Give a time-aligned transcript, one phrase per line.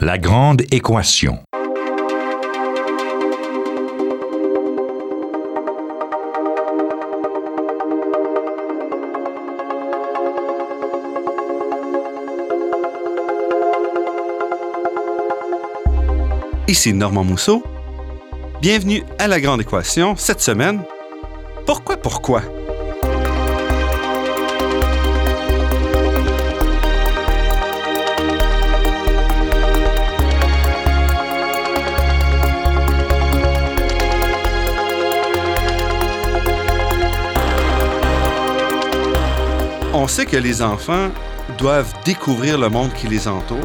[0.00, 1.40] La grande équation.
[16.68, 17.64] Ici Normand Mousseau.
[18.62, 20.14] Bienvenue à La Grande Équation.
[20.14, 20.80] Cette semaine,
[21.66, 22.42] pourquoi, pourquoi?
[40.00, 41.10] On sait que les enfants
[41.58, 43.58] doivent découvrir le monde qui les entoure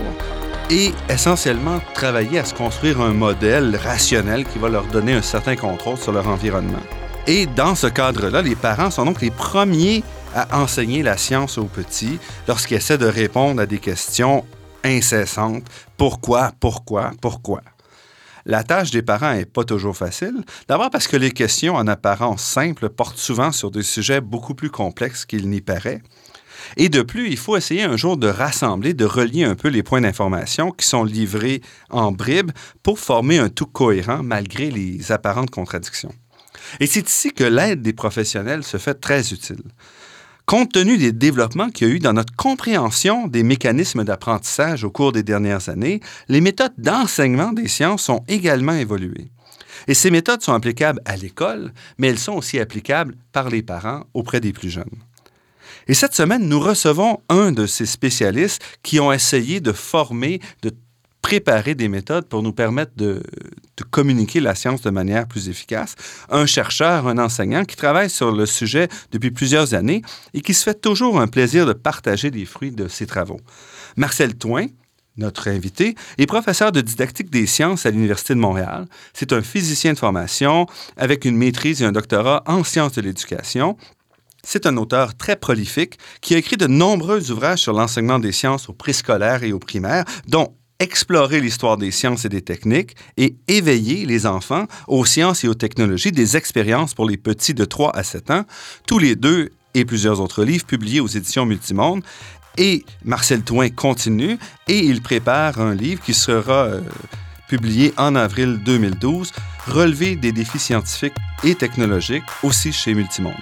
[0.71, 5.55] et essentiellement travailler à se construire un modèle rationnel qui va leur donner un certain
[5.55, 6.81] contrôle sur leur environnement.
[7.27, 11.65] Et dans ce cadre-là, les parents sont donc les premiers à enseigner la science aux
[11.65, 14.43] petits lorsqu'ils essaient de répondre à des questions
[14.83, 15.65] incessantes.
[15.97, 17.61] Pourquoi, pourquoi, pourquoi?
[18.45, 20.43] La tâche des parents n'est pas toujours facile.
[20.67, 24.71] D'abord parce que les questions en apparence simples portent souvent sur des sujets beaucoup plus
[24.71, 26.01] complexes qu'il n'y paraît.
[26.77, 29.83] Et de plus, il faut essayer un jour de rassembler, de relier un peu les
[29.83, 35.49] points d'information qui sont livrés en bribes pour former un tout cohérent malgré les apparentes
[35.51, 36.13] contradictions.
[36.79, 39.63] Et c'est ici que l'aide des professionnels se fait très utile.
[40.45, 44.91] Compte tenu des développements qu'il y a eu dans notre compréhension des mécanismes d'apprentissage au
[44.91, 49.31] cours des dernières années, les méthodes d'enseignement des sciences ont également évolué.
[49.87, 54.03] Et ces méthodes sont applicables à l'école, mais elles sont aussi applicables par les parents
[54.13, 54.83] auprès des plus jeunes.
[55.87, 60.71] Et cette semaine, nous recevons un de ces spécialistes qui ont essayé de former, de
[61.23, 63.23] préparer des méthodes pour nous permettre de,
[63.89, 65.95] communiquer la science de manière plus efficace.
[66.29, 70.01] Un chercheur, un enseignant qui travaille sur le sujet depuis plusieurs années
[70.33, 73.39] et qui se fait toujours un plaisir de partager les fruits de ses travaux.
[73.95, 74.67] Marcel Toin,
[75.17, 78.85] notre invité, est professeur de didactique des sciences à l'Université de Montréal.
[79.13, 80.65] C'est un physicien de formation
[80.97, 83.77] avec une maîtrise et un doctorat en sciences de l'éducation.
[84.45, 88.69] C'est un auteur très prolifique qui a écrit de nombreux ouvrages sur l'enseignement des sciences
[88.69, 94.05] au préscolaire et au primaire, dont Explorer l'histoire des sciences et des techniques et éveiller
[94.05, 98.03] les enfants aux sciences et aux technologies des expériences pour les petits de 3 à
[98.03, 98.43] 7 ans,
[98.85, 102.03] tous les deux et plusieurs autres livres publiés aux éditions Multimonde.
[102.57, 104.37] Et Marcel Toin continue
[104.67, 106.81] et il prépare un livre qui sera euh,
[107.47, 109.31] publié en avril 2012,
[109.67, 111.15] Relever des défis scientifiques
[111.45, 113.35] et technologiques, aussi chez Multimonde.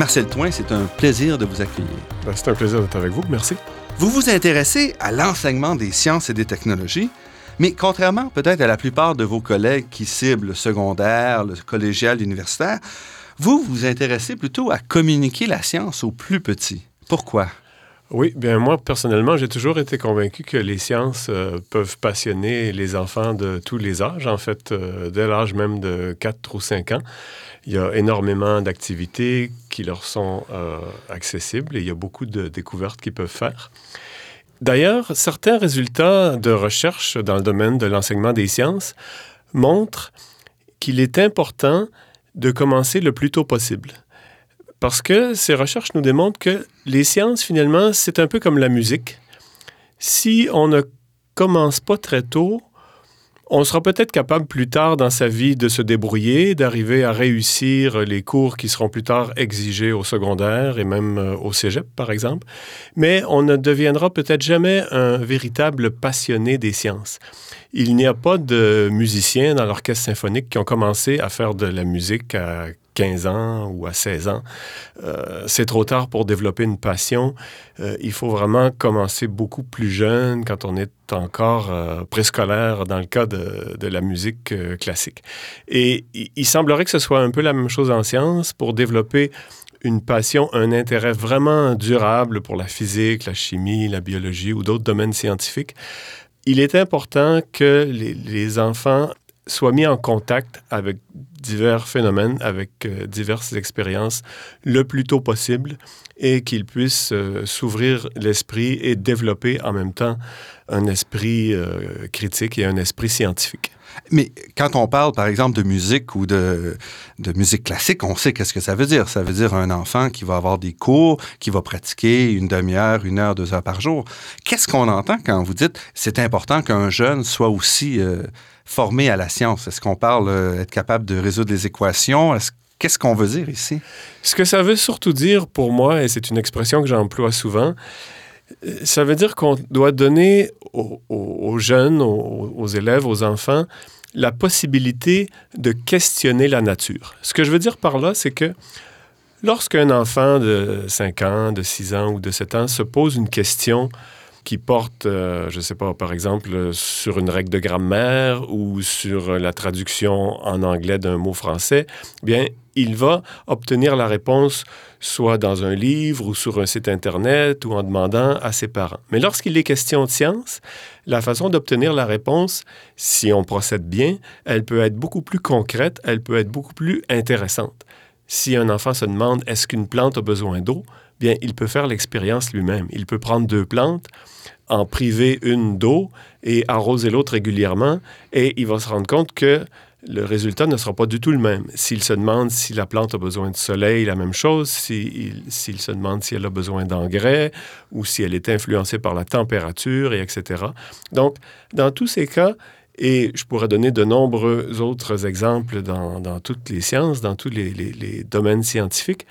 [0.00, 1.90] Marcel Toin, c'est un plaisir de vous accueillir.
[2.24, 3.54] Ben, c'est un plaisir d'être avec vous, merci.
[3.98, 7.10] Vous vous intéressez à l'enseignement des sciences et des technologies,
[7.58, 12.16] mais contrairement peut-être à la plupart de vos collègues qui ciblent le secondaire, le collégial,
[12.16, 12.78] l'universitaire,
[13.36, 16.82] vous vous intéressez plutôt à communiquer la science aux plus petits.
[17.06, 17.48] Pourquoi?
[18.10, 22.96] Oui, bien moi, personnellement, j'ai toujours été convaincu que les sciences euh, peuvent passionner les
[22.96, 26.90] enfants de tous les âges, en fait, euh, dès l'âge même de 4 ou 5
[26.90, 27.02] ans.
[27.66, 30.78] Il y a énormément d'activités qui leur sont euh,
[31.08, 33.70] accessibles et il y a beaucoup de découvertes qu'ils peuvent faire.
[34.60, 38.96] D'ailleurs, certains résultats de recherche dans le domaine de l'enseignement des sciences
[39.52, 40.12] montrent
[40.80, 41.86] qu'il est important
[42.34, 43.92] de commencer le plus tôt possible.
[44.80, 48.70] Parce que ces recherches nous démontrent que les sciences, finalement, c'est un peu comme la
[48.70, 49.18] musique.
[49.98, 50.80] Si on ne
[51.34, 52.62] commence pas très tôt,
[53.52, 57.98] on sera peut-être capable plus tard dans sa vie de se débrouiller, d'arriver à réussir
[57.98, 62.12] les cours qui seront plus tard exigés au secondaire et même euh, au cégep, par
[62.12, 62.46] exemple.
[62.94, 67.18] Mais on ne deviendra peut-être jamais un véritable passionné des sciences.
[67.72, 71.66] Il n'y a pas de musiciens dans l'orchestre symphonique qui ont commencé à faire de
[71.66, 72.66] la musique à
[73.00, 74.42] 15 ans ou à 16 ans.
[75.02, 77.34] Euh, c'est trop tard pour développer une passion.
[77.80, 82.98] Euh, il faut vraiment commencer beaucoup plus jeune quand on est encore euh, préscolaire dans
[82.98, 85.22] le cas de, la musique classique.
[85.66, 88.74] Et il, il semblerait que ce soit un peu la même chose en sciences pour
[88.74, 89.30] développer
[89.82, 94.84] une passion, un intérêt vraiment durable pour la physique, la chimie, la biologie ou d'autres
[94.84, 95.74] domaines scientifiques.
[96.44, 99.08] Il est important que les, les enfants
[99.46, 100.98] soient mis en contact avec
[101.40, 104.22] divers phénomènes, avec euh, diverses expériences
[104.64, 105.78] le plus tôt possible
[106.16, 110.18] et qu'il puisse euh, s'ouvrir l'esprit et développer en même temps
[110.68, 113.72] un esprit euh, critique et un esprit scientifique.
[114.12, 116.76] Mais quand on parle, par exemple, de musique ou de,
[117.18, 119.08] de musique classique, on sait qu'est-ce que ça veut dire.
[119.08, 123.04] Ça veut dire un enfant qui va avoir des cours, qui va pratiquer une demi-heure,
[123.04, 124.04] une heure, deux heures par jour.
[124.44, 128.00] Qu'est-ce qu'on entend quand vous dites c'est important qu'un jeune soit aussi
[128.70, 129.66] euh, formé à la science?
[129.68, 132.36] Est-ce qu'on parle euh, être capable de résoudre les équations?
[132.78, 133.80] Qu'est-ce qu'on veut dire ici?
[134.22, 137.74] Ce que ça veut surtout dire pour moi, et c'est une expression que j'emploie souvent,
[138.82, 143.66] ça veut dire qu'on doit donner aux, jeunes, aux, élèves, aux enfants,
[144.14, 147.14] la possibilité de questionner la nature.
[147.22, 148.52] Ce que je veux dire par là, c'est que
[149.42, 153.28] lorsqu'un enfant de 5 ans, de 6 ans ou de 7 ans se pose une
[153.28, 153.88] question
[154.50, 158.82] qui porte, euh, je ne sais pas, par exemple, sur une règle de grammaire ou
[158.82, 161.86] sur la traduction en anglais d'un mot français,
[162.24, 164.64] bien, il va obtenir la réponse
[164.98, 168.98] soit dans un livre ou sur un site Internet ou en demandant à ses parents.
[169.12, 170.60] Mais lorsqu'il est question de science,
[171.06, 172.64] la façon d'obtenir la réponse,
[172.96, 174.16] si on procède bien,
[174.46, 177.84] elle peut être beaucoup plus concrète, elle peut être beaucoup plus intéressante.
[178.26, 180.82] Si un enfant se demande est-ce qu'une plante a besoin d'eau,
[181.20, 182.88] bien, il peut faire l'expérience lui-même.
[182.90, 184.06] Il peut prendre deux plantes,
[184.68, 186.10] en priver une d'eau
[186.42, 188.00] et arroser l'autre régulièrement,
[188.32, 189.64] et il va se rendre compte que
[190.08, 191.66] le résultat ne sera pas du tout le même.
[191.74, 194.70] S'il se demande si la plante a besoin de soleil, la même chose.
[194.70, 197.52] S'il se demande si elle a besoin d'engrais
[197.92, 200.64] ou si elle est influencée par la température, et etc.
[201.12, 201.36] Donc,
[201.74, 202.54] dans tous ces cas,
[203.00, 208.24] et je pourrais donner de nombreux autres exemples dans, toutes les sciences, dans tous les
[208.30, 209.26] domaines scientifiques,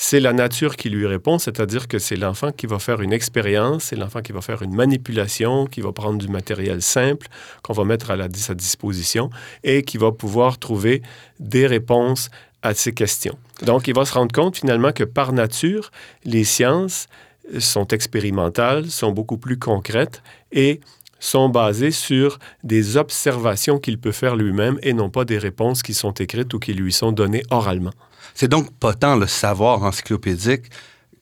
[0.00, 3.86] c'est la nature qui lui répond, c'est-à-dire que c'est l'enfant qui va faire une expérience,
[3.86, 7.26] c'est l'enfant qui va faire une manipulation, qui va prendre du matériel simple
[7.64, 9.28] qu'on va mettre à, sa disposition
[9.64, 11.02] et qui va pouvoir trouver
[11.40, 12.30] des réponses
[12.62, 13.36] à ces questions.
[13.64, 15.90] Donc, il va se rendre compte finalement que par nature,
[16.24, 17.08] les sciences
[17.58, 20.22] sont expérimentales, sont beaucoup plus concrètes
[20.52, 20.78] et
[21.20, 25.94] sont basées sur des observations qu'il peut faire lui-même et non pas des réponses qui
[25.94, 27.92] sont écrites ou qui lui sont données oralement.
[28.34, 30.66] C'est donc pas tant le savoir encyclopédique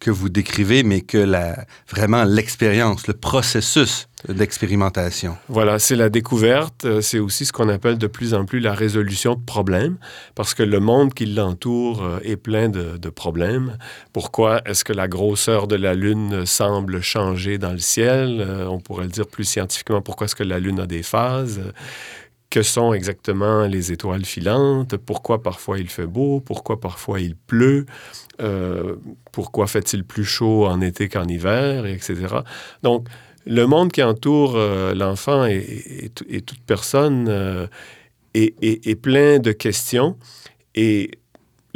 [0.01, 5.37] que vous décrivez, mais que la, vraiment l'expérience, le processus d'expérimentation.
[5.49, 8.75] Voilà, c'est la découverte, euh, c'est aussi ce qu'on appelle de plus en plus la
[8.75, 9.99] résolution de problèmes,
[10.35, 13.77] parce que le monde qui l'entoure euh, est plein de, de problèmes.
[14.13, 18.41] Pourquoi est-ce que la grosseur de la Lune semble changer dans le ciel?
[18.41, 21.61] Euh, on pourrait le dire plus scientifiquement, pourquoi est-ce que la Lune a des phases?
[22.51, 27.87] Que sont exactement les étoiles filantes, pourquoi parfois il fait beau, pourquoi parfois il pleut,
[28.41, 28.97] euh,
[29.33, 32.27] pourquoi fait-il plus chaud en été qu'en hiver, etc.
[32.83, 33.09] Donc,
[33.47, 37.67] le monde qui entoure euh, l'enfant et, toute personne euh,
[38.35, 40.17] est, plein de questions
[40.75, 41.11] et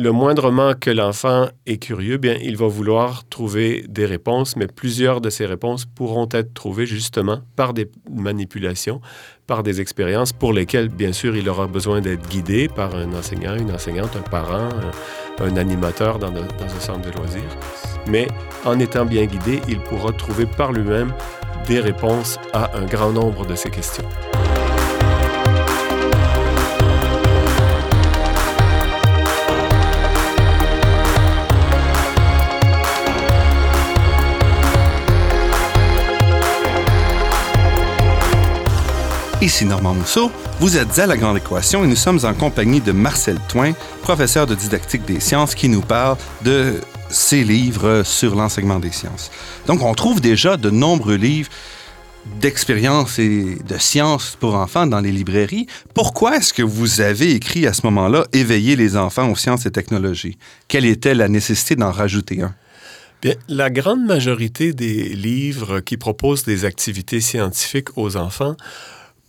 [0.00, 5.20] le moindrement que l'enfant est curieux, bien, il va vouloir trouver des réponses, mais plusieurs
[5.20, 9.02] de ces réponses pourront être trouvées justement par des manipulations,
[9.46, 13.56] par des expériences pour lesquelles, bien sûr, il aura besoin d'être guidé par un enseignant,
[13.56, 14.70] une enseignante, un parent,
[15.38, 17.58] un, animateur dans, dans un centre de loisirs.
[18.06, 18.26] Mais
[18.64, 21.12] en étant bien guidé, il pourra trouver par lui-même
[21.66, 24.08] des réponses à un grand nombre de ces questions.
[39.50, 40.30] Ici Normand Mousseau,
[40.60, 44.46] vous êtes à La Grande Équation et nous sommes en compagnie de Marcel Toin, professeur
[44.46, 49.32] de didactique des sciences, qui nous parle de ses livres sur l'enseignement des sciences.
[49.66, 51.50] Donc, on trouve déjà de nombreux livres
[52.40, 55.66] d'expérience et de sciences pour enfants dans les librairies.
[55.94, 59.72] Pourquoi est-ce que vous avez écrit à ce moment-là Éveiller les enfants aux sciences et
[59.72, 60.38] technologies?
[60.68, 62.54] Quelle était la nécessité d'en rajouter un?
[63.20, 68.54] Bien, la grande majorité des livres qui proposent des activités scientifiques aux enfants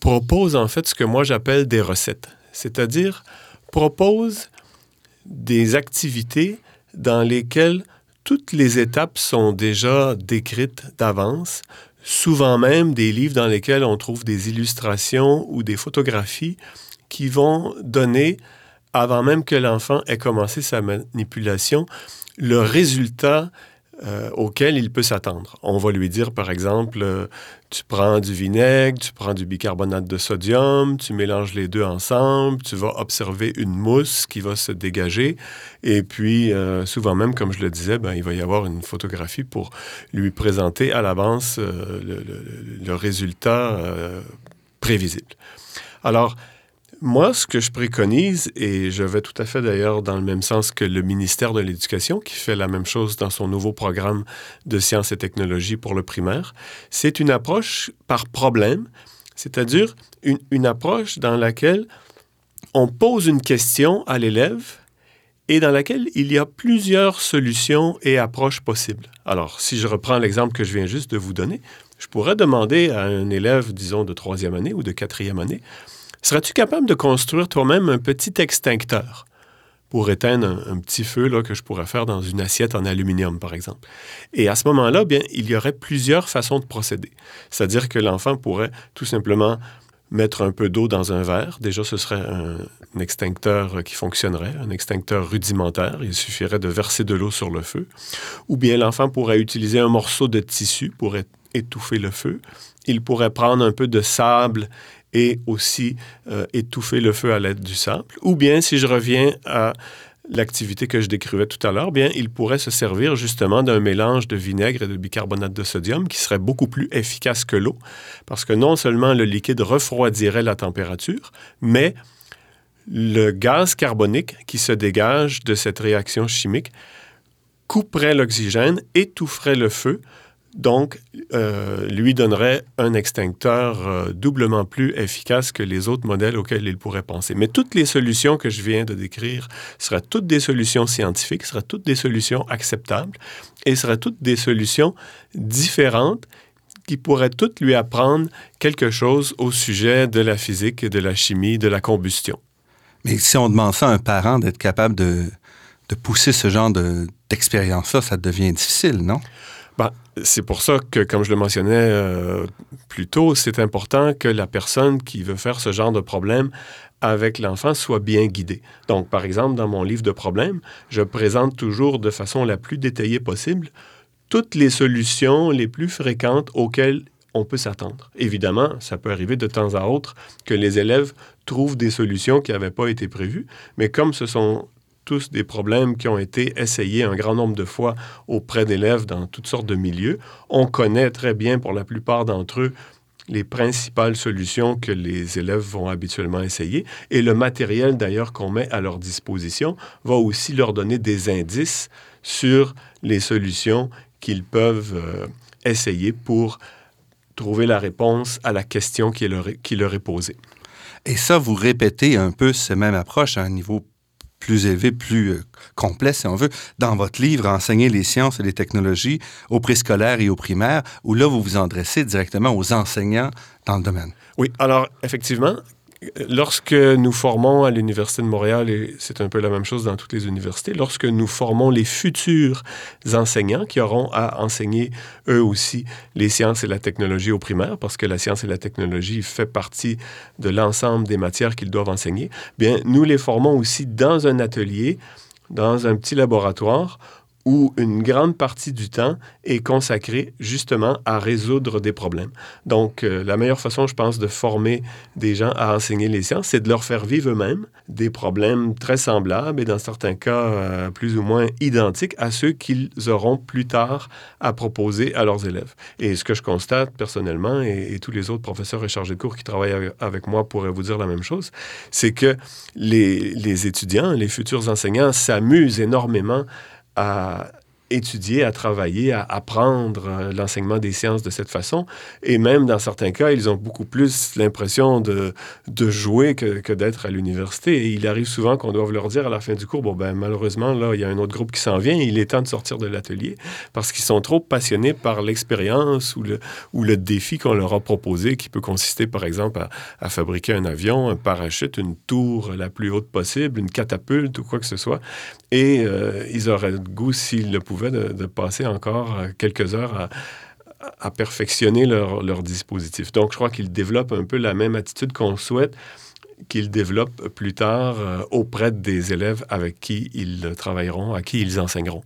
[0.02, 3.24] propose en fait ce que moi j'appelle des recettes, c'est-à-dire
[3.72, 4.50] propose
[5.26, 6.60] des activités
[6.94, 7.86] dans lesquelles
[8.26, 11.62] toutes les étapes sont déjà décrites d'avance,
[12.04, 16.58] souvent même des livres dans lesquels on trouve des illustrations ou des photographies
[17.08, 18.38] qui vont donner,
[18.94, 21.86] avant même que l'enfant ait commencé sa manipulation,
[22.38, 23.52] le résultat
[24.04, 25.58] euh, auquel il peut s'attendre.
[25.62, 27.28] On va lui dire, par exemple, euh,
[27.70, 32.64] tu prends du vinaigre, tu prends du bicarbonate de sodium, tu mélanges les deux ensemble,
[32.64, 35.38] tu vas observer une mousse qui va se dégager,
[35.84, 38.82] et puis euh, souvent même, comme je le disais, ben, il va y avoir une
[38.82, 39.70] photographie pour
[40.14, 42.24] lui présenter à l'avance le,
[42.84, 43.80] le, résultat
[44.80, 45.36] prévisible.
[46.04, 46.36] Alors,
[47.04, 50.44] Moi, ce que je préconise, et je vais tout à fait d'ailleurs dans le même
[50.44, 54.24] sens que le ministère de l'Éducation, qui fait la même chose dans son nouveau programme
[54.68, 56.54] de sciences et technologies pour le primaire,
[56.92, 58.88] c'est une approche par problème,
[59.36, 61.88] c'est-à-dire une, approche dans laquelle
[62.76, 64.78] on pose une question à l'élève
[65.48, 69.10] et dans laquelle il y a plusieurs solutions et approches possibles.
[69.26, 71.62] Alors, si je reprends l'exemple que je viens juste de vous donner,
[71.98, 75.62] je pourrais demander à un élève, disons, de troisième année ou de quatrième année,
[76.22, 79.26] Serais-tu capable de construire toi-même un petit extincteur
[79.90, 83.54] pour éteindre un, petit feu que je pourrais faire dans une assiette en aluminium, par
[83.54, 83.88] exemple?
[84.34, 87.12] Et à ce moment-là, bien, il y aurait plusieurs façons de procéder.
[87.50, 89.58] C'est-à-dire que l'enfant pourrait tout simplement
[90.12, 91.58] mettre un peu d'eau dans un verre.
[91.60, 92.58] Déjà, ce serait un,
[93.00, 96.00] extincteur qui fonctionnerait, un extincteur rudimentaire.
[96.02, 97.88] Il suffirait de verser de l'eau sur le feu.
[98.50, 101.16] Ou bien l'enfant pourrait utiliser un morceau de tissu pour
[101.54, 102.42] étouffer le feu.
[102.86, 104.70] Il pourrait prendre un peu de sable
[105.14, 105.96] et aussi
[106.30, 108.16] euh, étouffer le feu à l'aide du sable.
[108.22, 109.74] Ou bien, si je reviens à
[110.30, 114.28] l'activité que je décrivais tout à l'heure, bien, il pourrait se servir justement d'un mélange
[114.28, 117.78] de vinaigre et de bicarbonate de sodium qui serait beaucoup plus efficace que l'eau,
[118.26, 121.96] parce que non seulement le liquide refroidirait la température, mais
[122.90, 126.72] le gaz carbonique qui se dégage de cette réaction chimique
[127.68, 130.02] couperait l'oxygène, étoufferait le feu,
[130.56, 131.00] donc,
[131.34, 136.78] euh, lui donnerait un extincteur euh, doublement plus efficace que les autres modèles auxquels il
[136.78, 137.36] pourrait penser.
[137.36, 141.62] Mais toutes les solutions que je viens de décrire seraient toutes des solutions scientifiques, seraient
[141.62, 143.18] toutes des solutions acceptables
[143.66, 144.94] et seraient toutes des solutions
[145.36, 146.28] différentes
[146.86, 148.28] qui pourraient toutes lui apprendre
[148.60, 152.40] quelque chose au sujet de la physique et de la chimie, de la combustion.
[153.06, 155.26] Mais si on demande ça à un parent d'être capable de,
[155.88, 156.72] de pousser ce genre
[157.30, 159.22] d'expérience-là, ça devient difficile, non?
[159.78, 159.92] Ben,
[160.24, 162.46] c'est pour ça que, comme je le mentionnais euh,
[162.90, 166.52] plus tôt, c'est important que la personne qui veut faire ce genre de problème
[167.02, 168.62] avec l'enfant soit bien guidée.
[168.88, 172.78] Donc, par exemple, dans mon livre de problèmes, je présente toujours de façon la plus
[172.78, 173.70] détaillée possible
[174.30, 177.04] toutes les solutions les plus fréquentes auxquelles
[177.34, 178.12] on peut s'attendre.
[178.18, 180.16] Évidemment, ça peut arriver de temps à autre
[180.46, 181.14] que les élèves
[181.46, 184.68] trouvent des solutions qui n'avaient pas été prévues, mais comme ce sont
[185.06, 187.96] tous des problèmes qui ont été essayés un grand nombre de fois
[188.28, 190.20] auprès d'élèves dans toutes sortes de milieux.
[190.50, 192.74] On connaît très bien pour la plupart d'entre eux
[193.28, 196.86] les principales solutions que les élèves vont habituellement essayer.
[197.10, 201.90] Et le matériel d'ailleurs qu'on met à leur disposition va aussi leur donner des indices
[202.24, 203.90] sur les solutions
[204.20, 205.28] qu'ils peuvent euh,
[205.66, 206.60] essayer pour
[207.36, 210.36] trouver la réponse à la question qui leur, est, posée.
[211.06, 213.84] Et ça, vous répétez un peu cette même approche à un niveau
[214.42, 215.44] plus élevé, plus euh,
[215.76, 219.20] complet, si on veut, dans votre livre Enseigner les sciences et les technologies
[219.50, 223.32] aux préscolaires et aux primaires, où là, vous vous adressez directement aux enseignants
[223.66, 224.12] dans le domaine.
[224.38, 225.56] Oui, alors effectivement,
[226.30, 229.96] lorsque nous formons à l'Université de Montréal, et c'est un peu la même chose dans
[229.96, 232.64] toutes les universités, lorsque nous formons les futurs
[233.14, 234.92] enseignants qui auront à enseigner
[235.28, 238.58] eux aussi les sciences et la technologie au primaire, parce que la science et la
[238.58, 239.98] technologie fait partie
[240.40, 244.98] de l'ensemble des matières qu'ils doivent enseigner, bien, nous les formons aussi dans un atelier,
[245.52, 246.98] dans un petit laboratoire
[247.46, 252.32] où une grande partie du temps est consacrée justement à résoudre des problèmes.
[252.66, 254.84] Donc, euh, la meilleure façon, je pense, de former
[255.16, 258.98] des gens à enseigner les sciences, c'est de leur faire vivre eux-mêmes des problèmes très
[258.98, 263.66] semblables et dans certains cas euh, plus ou moins identiques à ceux qu'ils auront plus
[263.66, 265.76] tard à proposer à leurs élèves.
[266.00, 269.36] Et ce que je constate personnellement, et, tous les autres professeurs et chargés de cours
[269.36, 271.52] qui travaillent avec moi pourraient vous dire la même chose,
[271.92, 272.38] c'est que
[272.76, 276.46] les étudiants, les futurs enseignants s'amusent énormément
[276.96, 277.52] à
[277.92, 281.86] étudier, à travailler, à apprendre euh, l'enseignement des sciences de cette façon.
[282.24, 285.34] Et même dans certains cas, ils ont beaucoup plus l'impression de,
[285.68, 287.86] de jouer que, que d'être à l'université.
[287.86, 290.14] Et il arrive souvent qu'on doive leur dire à la fin du cours, bon, ben
[290.14, 292.48] malheureusement, là, il y a un autre groupe qui s'en vient, il est temps de
[292.48, 293.36] sortir de l'atelier
[293.74, 296.40] parce qu'ils sont trop passionnés par l'expérience ou le,
[296.74, 299.68] ou le défi qu'on leur a proposé, qui peut consister, par exemple,
[300.00, 304.44] à, fabriquer un avion, un parachute, une tour la plus haute possible, une catapulte ou
[304.44, 305.00] quoi que ce soit.
[305.52, 309.74] Et euh, ils auraient le goût, s'ils le pouvaient, de, de, passer encore euh, quelques
[309.74, 310.10] heures à,
[311.00, 313.12] à perfectionner leur, leur, dispositif.
[313.12, 315.76] Donc, je crois qu'ils développent un peu la même attitude qu'on souhaite
[316.50, 321.60] qu'ils développent plus tard euh, auprès des élèves avec qui ils travailleront, à qui ils
[321.60, 322.04] enseigneront.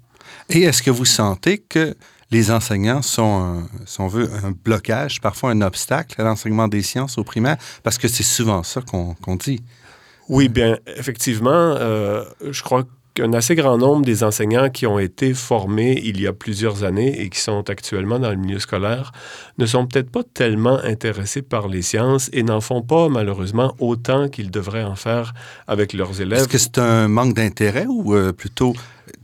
[0.49, 1.95] Et est-ce que vous sentez que
[2.31, 6.81] les enseignants sont, un, si on veut, un blocage, parfois un obstacle à l'enseignement des
[6.81, 7.57] sciences au primaire?
[7.83, 9.63] Parce que c'est souvent ça qu'on qu dit.
[10.27, 12.83] Oui, bien, effectivement, euh, je crois
[13.15, 17.21] qu'un assez grand nombre des enseignants qui ont été formés il y a plusieurs années
[17.21, 19.13] et qui sont actuellement dans le milieu scolaire
[19.57, 24.27] ne sont peut-être pas tellement intéressés par les sciences et n'en font pas malheureusement autant
[24.27, 25.33] qu'ils devraient en faire
[25.65, 26.39] avec leurs élèves.
[26.39, 28.73] Est-ce que c'est un manque d'intérêt ou euh, plutôt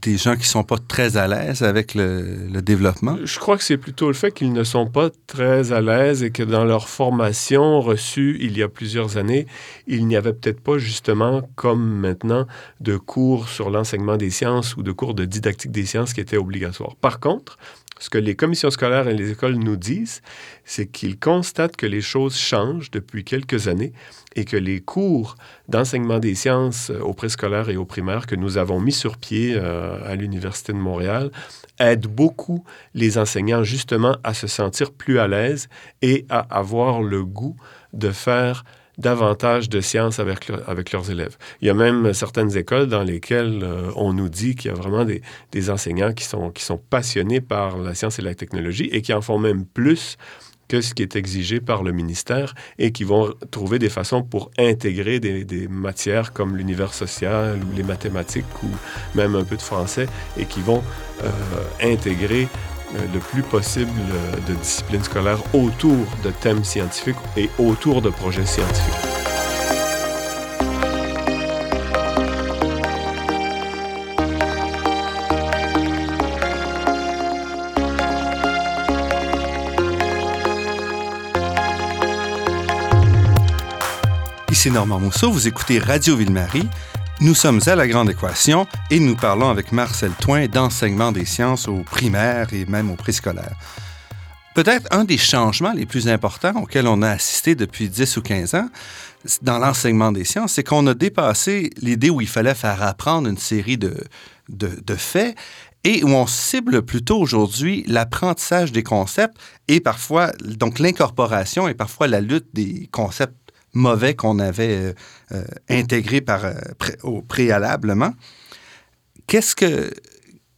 [0.00, 3.18] des gens qui sont pas très à l'aise avec le, développement?
[3.24, 6.30] Je crois que c'est plutôt le fait qu'ils ne sont pas très à l'aise et
[6.30, 9.46] que dans leur formation reçue il y a plusieurs années,
[9.86, 12.46] il n'y avait peut-être pas justement, comme maintenant,
[12.80, 16.36] de cours sur l'enseignement des sciences ou de cours de didactique des sciences qui étaient
[16.36, 16.96] obligatoires.
[16.96, 17.58] Par contre,
[17.98, 20.22] ce que les commissions scolaires et les écoles nous disent,
[20.64, 23.92] c'est qu'ils constatent que les choses changent depuis quelques années
[24.34, 25.36] et que les cours
[25.68, 29.98] d'enseignement des sciences au préscolaire et au primaire que nous avons mis sur pied euh,
[30.04, 31.30] à l'Université de Montréal
[31.78, 35.68] aident beaucoup les enseignants justement à se sentir plus à l'aise
[36.00, 37.56] et à avoir le goût
[37.92, 38.64] de faire
[39.02, 41.36] davantage de sciences avec, avec leurs élèves.
[41.60, 44.76] Il y a même certaines écoles dans lesquelles euh, on nous dit qu'il y a
[44.76, 48.88] vraiment des, des, enseignants qui sont, qui sont passionnés par la science et la technologie
[48.92, 50.16] et qui en font même plus
[50.68, 54.50] que ce qui est exigé par le ministère et qui vont trouver des façons pour
[54.58, 58.68] intégrer des, des matières comme l'univers social ou les mathématiques ou
[59.14, 60.06] même un peu de français
[60.38, 60.82] et qui vont
[61.24, 61.28] euh,
[61.82, 62.48] intégrer
[62.92, 63.92] le plus possible
[64.46, 69.12] de disciplines scolaires autour de thèmes scientifiques et autour de projets scientifiques.
[84.62, 86.68] Ici Normand Mousseau, vous écoutez Radio Ville-Marie.
[87.20, 91.68] Nous sommes à La Grande Équation et nous parlons avec Marcel Toin d'enseignement des sciences
[91.68, 93.54] au primaire et même au préscolaire.
[94.54, 98.54] Peut-être un des changements les plus importants auxquels on a assisté depuis 10 ou 15
[98.54, 98.68] ans
[99.40, 103.38] dans l'enseignement des sciences, c'est qu'on a dépassé l'idée où il fallait faire apprendre une
[103.38, 103.94] série de,
[104.48, 105.36] de, de faits
[105.84, 109.36] et où on cible plutôt aujourd'hui l'apprentissage des concepts
[109.68, 113.36] et parfois, donc l'incorporation et parfois la lutte des concepts
[113.74, 114.92] mauvais qu'on avait euh,
[115.32, 116.54] euh, intégré par, euh,
[117.02, 118.14] au, préalablement.
[119.26, 119.92] Qu'est-ce que,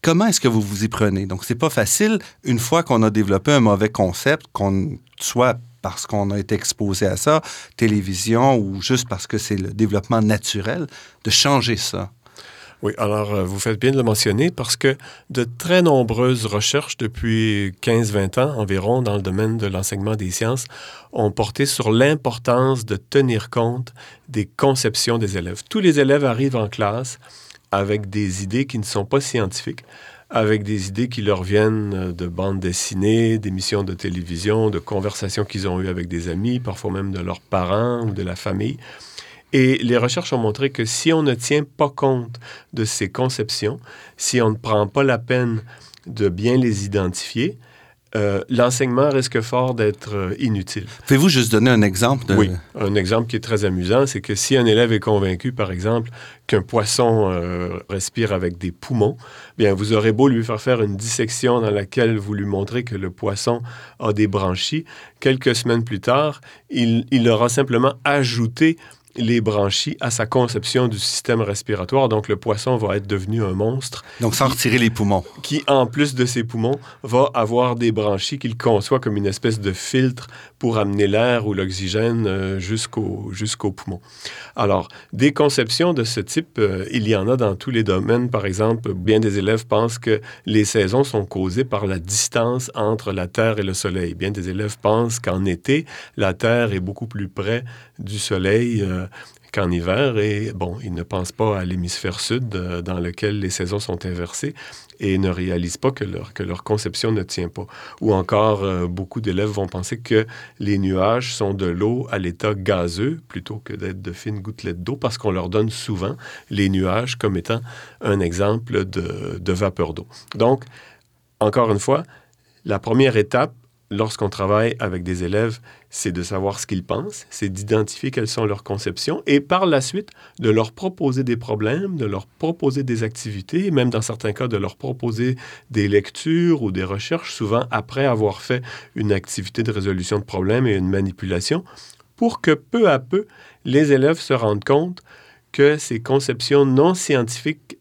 [0.03, 1.27] comment est-ce que vous vous y prenez?
[1.27, 6.07] Donc, c'est pas facile, une fois qu'on a développé un mauvais concept, qu'on soit parce
[6.07, 7.43] qu'on a été exposé à ça,
[7.77, 10.87] télévision, ou juste parce que c'est le développement naturel,
[11.25, 12.11] de changer ça.
[12.85, 14.99] Oui, alors euh, vous faites bien de le mentionner parce que
[15.31, 20.67] de très nombreuses recherches depuis 15-20 ans environ dans le domaine de l'enseignement des sciences
[21.15, 23.95] ont porté sur l'importance de tenir compte
[24.29, 25.63] des conceptions des élèves.
[25.71, 27.19] Tous les élèves arrivent en classe
[27.73, 29.87] avec des idées qui ne sont pas scientifiques,
[30.29, 35.67] avec des idées qui leur viennent de bandes dessinées, d'émissions de télévision, de conversations qu'ils
[35.69, 38.77] ont eues avec des amis, parfois même de leurs parents ou de la famille.
[39.55, 42.41] Et les recherches ont montré que si on ne tient pas compte
[42.73, 43.79] de ces conceptions,
[44.17, 45.63] si on ne prend pas la peine
[46.07, 47.57] de bien les identifier,
[48.17, 50.87] euh, l'enseignement risque fort d'être euh, inutile.
[51.07, 52.27] Pouvez-vous juste donner un exemple?
[52.27, 52.35] De...
[52.35, 55.73] Oui, un exemple qui est très amusant, c'est que si un élève est convaincu, par
[55.73, 56.11] exemple,
[56.47, 59.17] qu'un poisson euh, respire avec des poumons,
[59.59, 62.95] bien, vous aurez beau lui faire faire une dissection dans laquelle vous lui montrez que
[62.95, 63.63] le poisson
[63.99, 64.85] a des branchies,
[65.19, 66.41] quelques semaines plus tard,
[66.71, 68.79] il, il aura simplement ajouté
[69.17, 72.09] les branchies à sa conception du système respiratoire.
[72.09, 74.05] Donc, le poisson va être devenu un monstre.
[74.21, 75.25] Donc, sans retirer les poumons.
[75.43, 79.61] Qui, en plus de ses poumons, va avoir des branchies qu'il conçoit comme une espèce
[79.61, 84.01] de filtre pour amener l'air ou l'oxygène euh, jusqu'au jusqu'au poumon.
[84.57, 88.31] Alors, des conceptions de ce type, euh, il y en a dans tous les domaines.
[88.31, 93.13] Par exemple, bien des élèves pensent que les saisons sont causées par la distance entre
[93.13, 94.15] la Terre et le Soleil.
[94.15, 95.85] Bien des élèves pensent qu'en été,
[96.17, 97.65] la Terre est beaucoup plus près
[97.99, 98.83] du Soleil.
[98.83, 99.07] Euh,
[99.55, 100.19] qu'en hiver.
[100.19, 104.05] Et bon, ils ne pensent pas à l'hémisphère sud euh, dans lequel les saisons sont
[104.05, 104.55] inversées
[104.99, 107.67] et ne réalisent pas que leur, que leur conception ne tient pas.
[108.01, 110.27] Ou encore, euh, beaucoup d'élèves vont penser que
[110.59, 114.97] les nuages sont de l'eau à l'état gazeux plutôt que d'être de fines gouttelettes d'eau
[114.97, 116.17] parce qu'on leur donne souvent
[116.51, 117.61] les nuages comme étant
[118.01, 120.09] un exemple de, de vapeur d'eau.
[120.35, 120.65] Donc,
[121.39, 122.03] encore une fois,
[122.65, 123.55] la première étape
[123.91, 125.61] lorsqu'on travaille avec des élèves,
[125.97, 129.81] c'est de savoir ce qu'ils pensent, c'est d'identifier quelles sont leurs conceptions et par la
[129.81, 134.49] suite de leur proposer des problèmes, de leur proposer des activités, même dans certains cas
[134.49, 135.37] de leur proposer
[135.71, 138.61] des lectures ou des recherches, souvent après avoir fait
[138.97, 141.63] une activité de résolution de problèmes et une manipulation,
[142.17, 143.27] pour que peu à peu
[143.65, 145.01] les élèves se rendent compte
[145.53, 147.79] que ces conceptions non scientifiques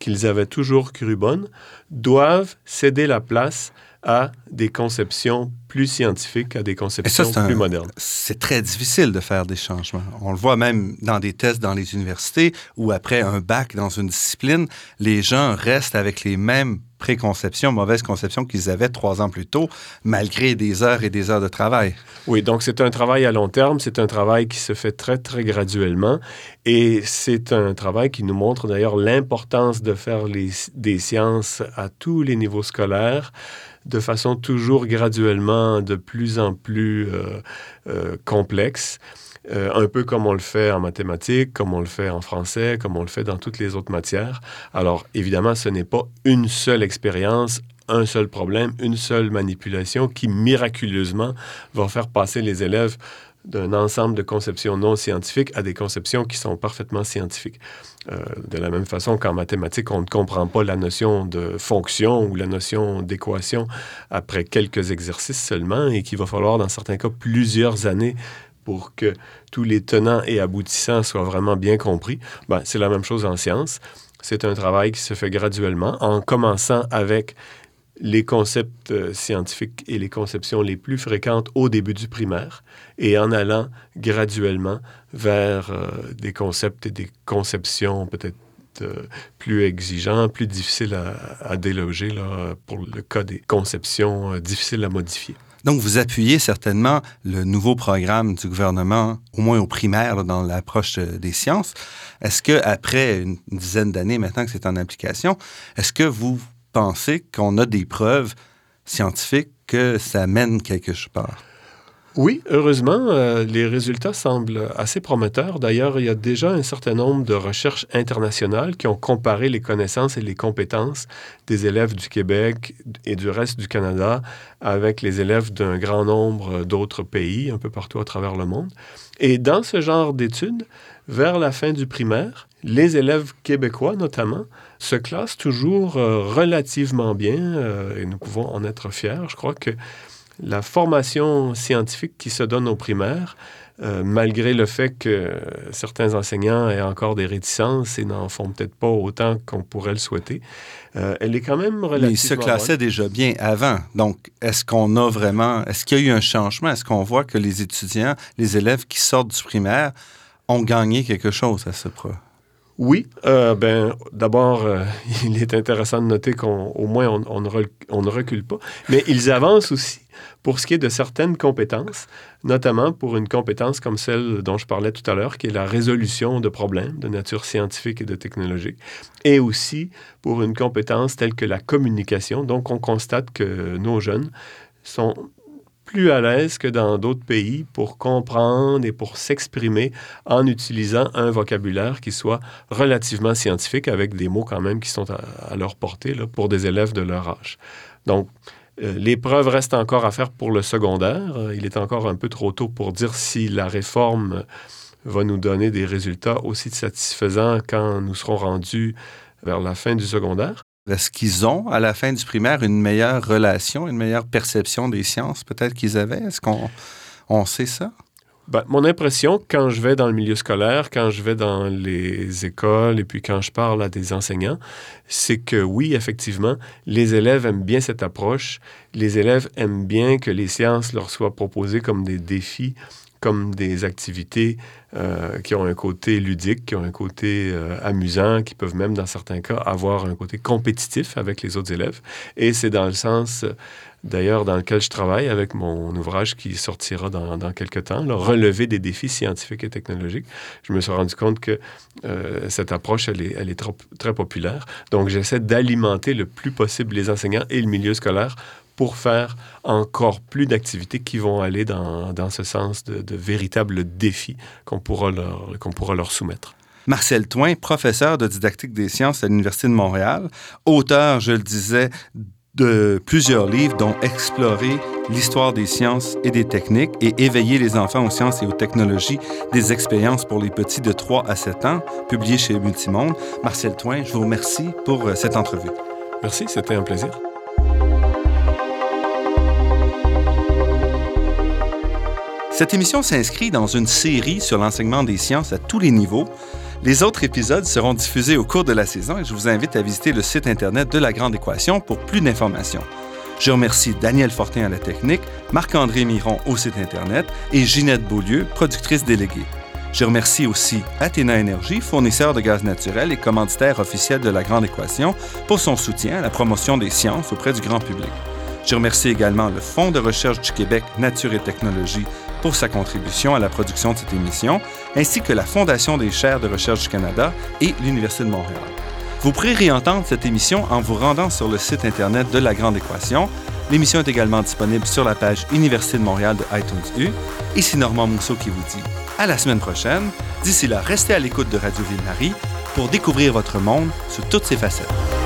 [0.00, 1.48] qu'ils avaient toujours crues bonnes
[1.92, 3.72] doivent céder la place
[4.04, 7.90] à des conceptions plus scientifiques, à des conceptions ça, un, plus modernes.
[7.96, 10.02] C'est très difficile de faire des changements.
[10.20, 13.88] On le voit même dans des tests dans les universités où après un bac dans
[13.88, 14.68] une discipline,
[15.00, 19.68] les gens restent avec les mêmes préconceptions, mauvaises conceptions qu'ils avaient trois ans plus tôt,
[20.04, 21.94] malgré des heures et des heures de travail.
[22.26, 25.18] Oui, donc c'est un travail à long terme, c'est un travail qui se fait très,
[25.18, 26.18] très graduellement
[26.64, 31.88] et c'est un travail qui nous montre d'ailleurs l'importance de faire les, des sciences à
[31.90, 33.32] tous les niveaux scolaires
[33.86, 37.40] de façon toujours graduellement de plus en plus euh,
[37.88, 38.98] euh, complexe.
[39.50, 42.78] Euh, un peu comme on le fait en mathématiques, comme on le fait en français,
[42.80, 44.40] comme on le fait dans toutes les autres matières.
[44.72, 50.28] Alors, évidemment, ce n'est pas une seule expérience, un seul problème, une seule manipulation qui
[50.28, 51.34] miraculeusement
[51.74, 52.96] va faire passer les élèves
[53.44, 57.60] d'un ensemble de conceptions non scientifiques à des conceptions qui sont parfaitement scientifiques.
[58.12, 62.22] Euh, de la même façon qu'en mathématiques, on ne comprend pas la notion de fonction
[62.24, 63.66] ou la notion d'équation
[64.10, 68.14] après quelques exercices seulement et qu'il va falloir, dans certains cas, plusieurs années
[68.64, 69.14] pour que
[69.52, 72.18] tous les tenants et aboutissants soient vraiment bien compris.
[72.48, 73.80] Ben, c'est la même chose en sciences.
[74.20, 77.36] C'est un travail qui se fait graduellement en commençant avec
[78.00, 82.64] les concepts euh, scientifiques et les conceptions les plus fréquentes au début du primaire
[82.98, 84.80] et en allant graduellement
[85.12, 88.36] vers euh, des concepts et des conceptions peut-être
[88.82, 89.06] euh,
[89.38, 90.98] plus exigeants, plus difficiles
[91.40, 95.36] à, déloger là, pour le cas des conceptions difficiles à modifier.
[95.62, 100.98] Donc, vous appuyez certainement le nouveau programme du gouvernement, au moins au primaire, dans l'approche
[100.98, 101.72] des sciences.
[102.20, 105.38] Est-ce que après une dizaine d'années maintenant que c'est en application,
[105.76, 106.38] est-ce que vous
[106.74, 108.34] pensez qu'on a des preuves
[108.84, 111.38] scientifiques que ça mène quelque part?
[112.16, 115.58] Oui, heureusement, euh, les résultats semblent assez prometteurs.
[115.58, 119.60] D'ailleurs, il y a déjà un certain nombre de recherches internationales qui ont comparé les
[119.60, 121.08] connaissances et les compétences
[121.48, 124.22] des élèves du Québec et du reste du Canada
[124.60, 128.70] avec les élèves d'un grand nombre d'autres pays, un peu partout à travers le monde.
[129.18, 130.66] Et dans ce genre d'études,
[131.08, 134.44] vers la fin du primaire, les élèves québécois notamment
[134.84, 139.28] se classent toujours euh, relativement bien euh, et nous pouvons en être fiers.
[139.28, 139.70] Je crois que
[140.42, 143.36] la formation scientifique qui se donne aux primaires,
[143.82, 145.32] euh, malgré le fait que
[145.72, 149.98] certains enseignants aient encore des réticences et n'en font peut-être pas autant qu'on pourrait le
[149.98, 150.42] souhaiter,
[150.96, 152.06] euh, elle est quand même relativement...
[152.06, 153.78] Mais ils se classaient déjà bien avant.
[153.96, 155.64] Donc, est-ce qu'on a vraiment...
[155.64, 156.70] Est-ce qu'il y a eu un changement?
[156.70, 159.92] Est-ce qu'on voit que les étudiants, les élèves qui sortent du primaire
[160.46, 162.18] ont gagné quelque chose à ce point?
[162.78, 164.84] Oui, euh, ben, d'abord, euh,
[165.24, 167.48] il est intéressant de noter qu'au moins on, ne
[167.90, 168.58] on, ne recule pas,
[168.88, 170.00] mais ils avancent aussi
[170.42, 172.06] pour ce qui est de certaines compétences,
[172.42, 175.64] notamment pour une compétence comme celle dont je parlais tout à l'heure, qui est la
[175.64, 178.76] résolution de problèmes de nature scientifique et de technologique,
[179.24, 182.44] et aussi pour une compétence telle que la communication.
[182.44, 184.30] Donc, on constate que nos jeunes
[184.82, 185.14] sont
[185.84, 189.92] plus à l'aise que dans d'autres pays pour comprendre et pour s'exprimer
[190.26, 195.06] en utilisant un vocabulaire qui soit relativement scientifique avec des mots quand même qui sont
[195.10, 197.58] à, leur portée là, pour des élèves de leur âge.
[198.06, 198.28] Donc,
[198.82, 201.36] euh, l'épreuve reste encore à faire pour le secondaire.
[201.36, 204.44] Euh, il est encore un peu trop tôt pour dire si la réforme
[205.04, 208.94] va nous donner des résultats aussi satisfaisants quand nous serons rendus
[209.44, 210.64] vers la fin du secondaire.
[210.86, 215.02] Est-ce qu'ils ont, à la fin du primaire, une meilleure relation, une meilleure perception des
[215.02, 216.22] sciences peut-être qu'ils avaient?
[216.24, 216.68] Est-ce qu'on
[217.30, 217.92] on sait ça?
[218.48, 222.44] Ben, mon impression, quand je vais dans le milieu scolaire, quand je vais dans les
[222.44, 224.58] écoles et puis quand je parle à des enseignants,
[225.08, 228.60] c'est que oui, effectivement, les élèves aiment bien cette approche.
[228.92, 232.74] Les élèves aiment bien que les sciences leur soient proposées comme des défis
[233.24, 234.58] comme des activités
[234.94, 238.92] euh, qui ont un côté ludique, qui ont un côté euh, amusant, qui peuvent même,
[238.92, 242.02] dans certains cas, avoir un côté compétitif avec les autres élèves.
[242.36, 243.46] Et c'est dans le sens,
[244.02, 248.66] d'ailleurs, dans lequel je travaille avec mon ouvrage qui sortira dans, quelques temps, le relever
[248.66, 250.26] des défis scientifiques et technologiques.
[250.62, 251.58] Je me suis rendu compte que
[252.04, 253.64] euh, cette approche, elle est,
[253.98, 254.66] très populaire.
[254.90, 258.36] Donc, j'essaie d'alimenter le plus possible les enseignants et le milieu scolaire
[258.76, 263.84] pour faire encore plus d'activités qui vont aller dans, dans ce sens de, de véritables
[263.96, 266.54] défis qu'on pourra, leur, qu'on pourra leur soumettre.
[266.86, 270.28] Marcel Toin, professeur de didactique des sciences à l'Université de Montréal,
[270.66, 271.88] auteur, je le disais,
[272.54, 274.78] de plusieurs livres dont Explorer
[275.10, 279.18] l'histoire des sciences et des techniques et Éveiller les enfants aux sciences et aux technologies,
[279.52, 283.14] des expériences pour les petits de 3 à 7 ans, publié chez Multimonde.
[283.42, 285.70] Marcel Toin, je vous remercie pour euh, cette entrevue.
[286.22, 287.10] Merci, c'était un plaisir.
[292.54, 296.28] Cette émission s'inscrit dans une série sur l'enseignement des sciences à tous les niveaux.
[296.84, 299.82] Les autres épisodes seront diffusés au cours de la saison et je vous invite à
[299.82, 302.84] visiter le site Internet de la Grande Équation pour plus d'informations.
[303.40, 308.46] Je remercie Daniel Fortin à la technique, Marc-André Miron au site Internet et Ginette Beaulieu,
[308.54, 309.46] productrice déléguée.
[309.92, 314.64] Je remercie aussi Athéna Énergie, fournisseur de gaz naturel et commanditaire officiel de la Grande
[314.64, 315.16] Équation,
[315.48, 318.10] pour son soutien à la promotion des sciences auprès du grand public.
[318.66, 322.06] Je remercie également le Fonds de recherche du Québec Nature et Technologie
[322.44, 324.60] pour sa contribution à la production de cette émission,
[324.94, 328.60] ainsi que la Fondation des chaires de recherche du Canada et l'Université de Montréal.
[329.22, 332.76] Vous pourrez réentendre cette émission en vous rendant sur le site Internet de La Grande
[332.76, 333.30] Équation.
[333.70, 337.08] L'émission est également disponible sur la page Université de Montréal de iTunes U.
[337.56, 338.84] Ici Normand Mousseau qui vous dit
[339.18, 340.10] à la semaine prochaine.
[340.42, 342.34] D'ici là, restez à l'écoute de Radio Ville-Marie
[342.74, 345.23] pour découvrir votre monde sous toutes ses facettes.